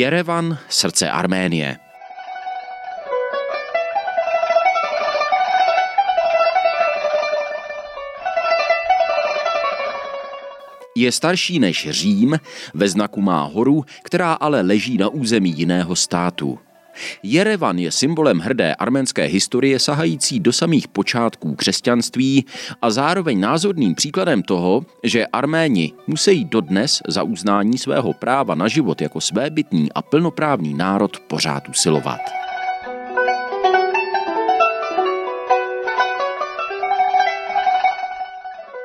[0.00, 1.76] Jerevan, srdce Arménie.
[10.96, 12.40] Je starší než Řím,
[12.74, 16.58] ve znaku má horu, která ale leží na území jiného státu.
[17.22, 22.44] Jerevan je symbolem hrdé arménské historie sahající do samých počátků křesťanství
[22.82, 29.00] a zároveň názorným příkladem toho, že Arméni musí dodnes za uznání svého práva na život
[29.00, 32.20] jako svébytný a plnoprávný národ pořád usilovat.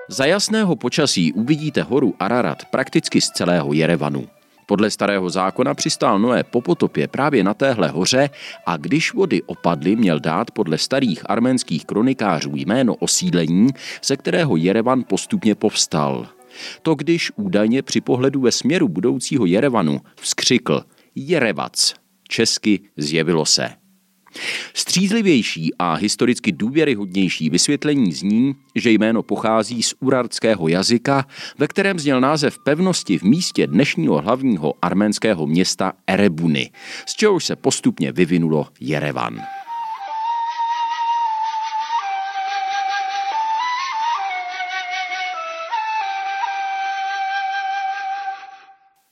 [0.09, 4.34] Za jasného počasí uvidíte horu Ararat prakticky z celého Jerevanu.
[4.65, 8.29] Podle starého zákona přistál Noé po potopě právě na téhle hoře
[8.65, 13.69] a když vody opadly, měl dát podle starých arménských kronikářů jméno osídlení,
[14.03, 16.27] ze kterého Jerevan postupně povstal.
[16.81, 20.83] To když údajně při pohledu ve směru budoucího Jerevanu vzkřikl
[21.15, 21.93] Jerevac,
[22.27, 23.84] česky zjevilo se.
[24.73, 31.25] Střízlivější a historicky důvěryhodnější vysvětlení zní, že jméno pochází z urarského jazyka,
[31.57, 36.71] ve kterém zněl název pevnosti v místě dnešního hlavního arménského města Erebuny,
[37.05, 39.41] z čehož se postupně vyvinulo Jerevan.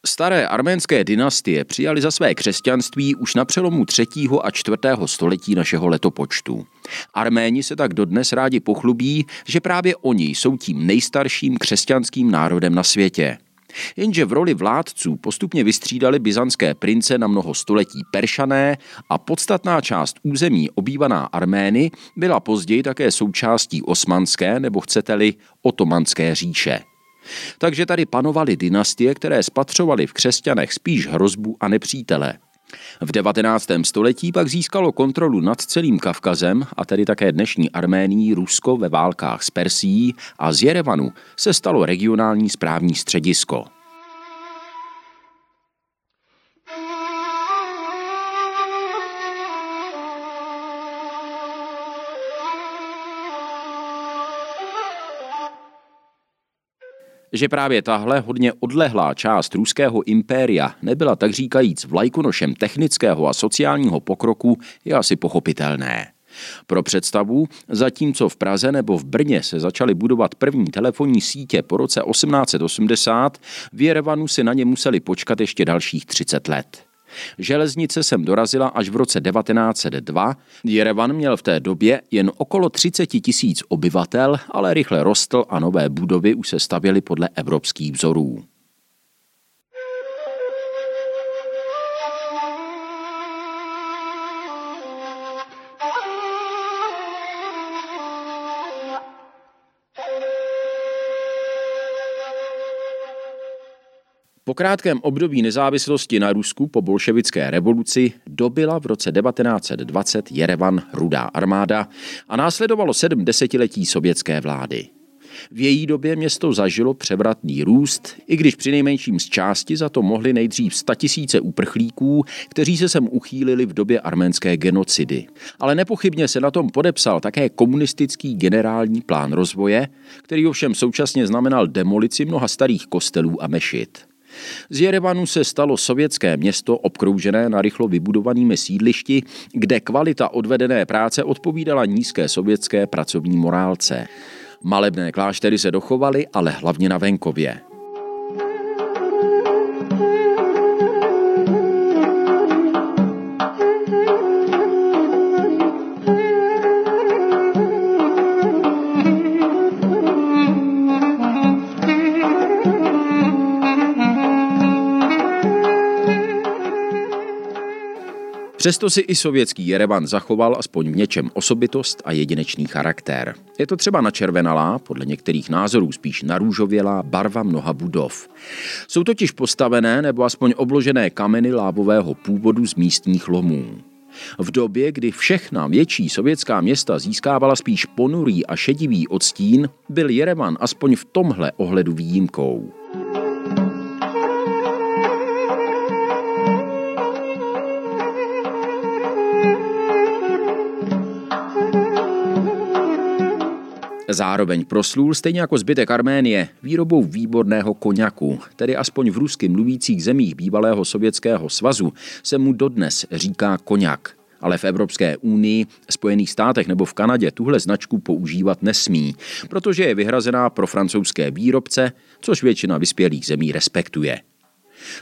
[0.06, 4.08] Staré arménské dynastie přijali za své křesťanství už na přelomu 3.
[4.44, 4.78] a 4.
[5.06, 6.66] století našeho letopočtu.
[7.14, 12.84] Arméni se tak dodnes rádi pochlubí, že právě oni jsou tím nejstarším křesťanským národem na
[12.84, 13.38] světě.
[13.96, 18.78] Jenže v roli vládců postupně vystřídali byzantské prince na mnoho století Peršané
[19.10, 26.80] a podstatná část území obývaná Armény byla později také součástí osmanské nebo chcete-li otomanské říše.
[27.58, 32.34] Takže tady panovaly dynastie, které spatřovaly v křesťanech spíš hrozbu a nepřítele.
[33.02, 33.68] V 19.
[33.84, 39.44] století pak získalo kontrolu nad celým Kavkazem a tedy také dnešní Arménií Rusko ve válkách
[39.44, 43.66] s Persií a z Jerevanu se stalo regionální správní středisko.
[57.34, 64.00] Že právě tahle hodně odlehlá část ruského impéria nebyla tak říkajíc vlajkonošem technického a sociálního
[64.00, 66.08] pokroku, je asi pochopitelné.
[66.68, 71.78] Pro představu, zatímco v Praze nebo v Brně se začaly budovat první telefonní sítě po
[71.78, 73.38] roce 1880,
[73.74, 76.93] v Jerevanu si na ně museli počkat ještě dalších 30 let.
[77.38, 80.38] Železnice sem dorazila až v roce 1902.
[80.64, 85.90] Jerevan měl v té době jen okolo 30 tisíc obyvatel, ale rychle rostl a nové
[85.90, 88.53] budovy už se stavěly podle evropských vzorů.
[104.54, 111.22] Po krátkém období nezávislosti na Rusku po bolševické revoluci dobila v roce 1920 Jerevan rudá
[111.22, 111.88] armáda
[112.30, 114.88] a následovalo sedm desetiletí sovětské vlády.
[115.52, 120.02] V její době město zažilo převratný růst, i když při nejmenším z části za to
[120.02, 125.28] mohli nejdřív statisíce uprchlíků, kteří se sem uchýlili v době arménské genocidy.
[125.60, 129.88] Ale nepochybně se na tom podepsal také komunistický generální plán rozvoje,
[130.22, 134.13] který ovšem současně znamenal demolici mnoha starých kostelů a mešit.
[134.70, 141.24] Z Jerevanu se stalo sovětské město obkroužené na rychlo vybudovanými sídlišti, kde kvalita odvedené práce
[141.24, 144.08] odpovídala nízké sovětské pracovní morálce.
[144.64, 147.73] Malebné kláštery se dochovaly, ale hlavně na venkově.
[168.64, 173.36] Přesto si i sovětský Jerevan zachoval aspoň v něčem osobitost a jedinečný charakter.
[173.60, 178.30] Je to třeba načervenalá, podle některých názorů spíš narůžovělá barva mnoha budov.
[178.88, 183.66] Jsou totiž postavené nebo aspoň obložené kameny lávového původu z místních lomů.
[184.40, 190.58] V době, kdy všechna větší sovětská města získávala spíš ponurý a šedivý odstín, byl Jerevan
[190.60, 192.83] aspoň v tomhle ohledu výjimkou.
[204.14, 210.36] Zároveň proslul stejně jako zbytek Arménie výrobou výborného koněku, tedy aspoň v rusky mluvících zemích
[210.36, 211.94] bývalého sovětského svazu
[212.24, 214.18] se mu dodnes říká koněk.
[214.42, 219.16] Ale v Evropské unii, Spojených státech nebo v Kanadě tuhle značku používat nesmí,
[219.50, 224.20] protože je vyhrazená pro francouzské výrobce, což většina vyspělých zemí respektuje.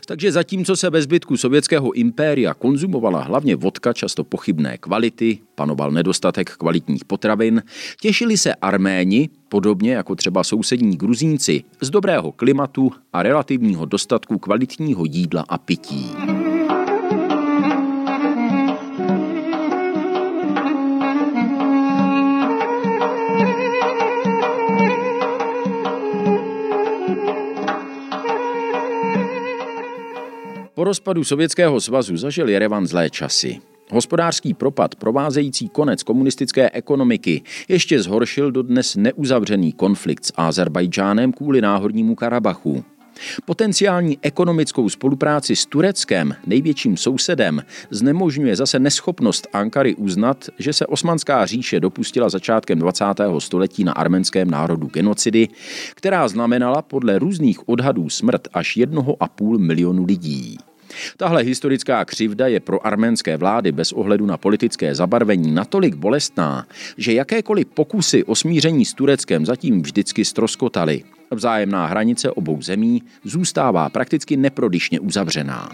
[0.05, 6.49] Takže zatímco se ve zbytku sovětského impéria konzumovala hlavně vodka často pochybné kvality, panoval nedostatek
[6.49, 7.63] kvalitních potravin,
[8.01, 15.05] těšili se Arméni, podobně jako třeba sousední Gruzínci, z dobrého klimatu a relativního dostatku kvalitního
[15.05, 16.11] jídla a pití.
[30.73, 33.59] Po rozpadu Sovětského svazu zažil Jerevan zlé časy.
[33.89, 41.61] Hospodářský propad provázející konec komunistické ekonomiky ještě zhoršil do dnes neuzavřený konflikt s Azerbajdžánem kvůli
[41.61, 42.83] náhornímu Karabachu.
[43.45, 51.45] Potenciální ekonomickou spolupráci s Tureckem, největším sousedem, znemožňuje zase neschopnost Ankary uznat, že se Osmanská
[51.45, 53.05] říše dopustila začátkem 20.
[53.39, 55.47] století na arménském národu genocidy,
[55.95, 60.57] která znamenala podle různých odhadů smrt až 1,5 milionu lidí.
[61.17, 67.13] Tahle historická křivda je pro arménské vlády bez ohledu na politické zabarvení natolik bolestná, že
[67.13, 71.03] jakékoliv pokusy o smíření s Tureckem zatím vždycky stroskotaly.
[71.31, 75.69] Vzájemná hranice obou zemí zůstává prakticky neprodyšně uzavřená.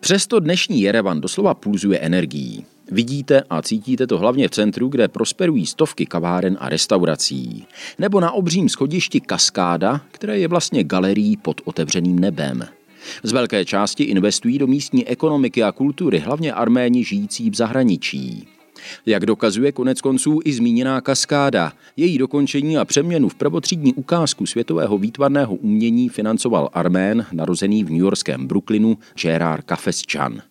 [0.00, 2.64] Přesto dnešní Jerevan doslova pulzuje energií.
[2.94, 7.66] Vidíte a cítíte to hlavně v centru, kde prosperují stovky kaváren a restaurací.
[7.98, 12.62] Nebo na obřím schodišti Kaskáda, které je vlastně galerií pod otevřeným nebem.
[13.22, 18.48] Z velké části investují do místní ekonomiky a kultury, hlavně Arméni žijící v zahraničí.
[19.06, 24.98] Jak dokazuje konec konců i zmíněná kaskáda, její dokončení a přeměnu v prvotřídní ukázku světového
[24.98, 30.42] výtvarného umění financoval Armén, narozený v newyorském Brooklynu Gerard Kafeschan.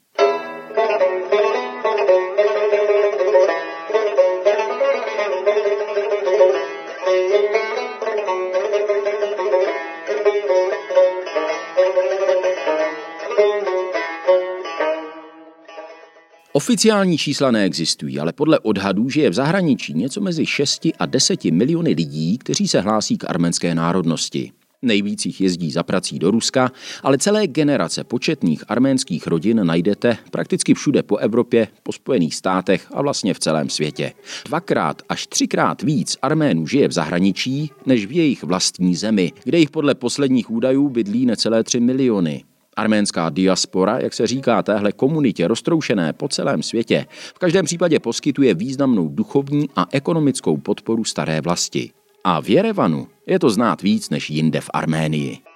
[16.56, 21.94] Oficiální čísla neexistují, ale podle odhadů žije v zahraničí něco mezi 6 a 10 miliony
[21.94, 24.52] lidí, kteří se hlásí k arménské národnosti.
[24.82, 26.72] Nejvíc jich jezdí za prací do Ruska,
[27.04, 33.02] ale celé generace početných arménských rodin najdete prakticky všude po Evropě, po Spojených státech a
[33.02, 34.14] vlastně v celém světě.
[34.46, 39.70] Dvakrát až třikrát víc Arménů žije v zahraničí, než v jejich vlastní zemi, kde jich
[39.70, 42.44] podle posledních údajů bydlí necelé 3 miliony.
[42.76, 47.06] Arménská diaspora, jak se říká téhle komunitě roztroušené po celém světě,
[47.36, 51.92] v každém případě poskytuje významnou duchovní a ekonomickou podporu staré vlasti.
[52.24, 55.53] A v Jerevanu je to znát víc než jinde v Arménii.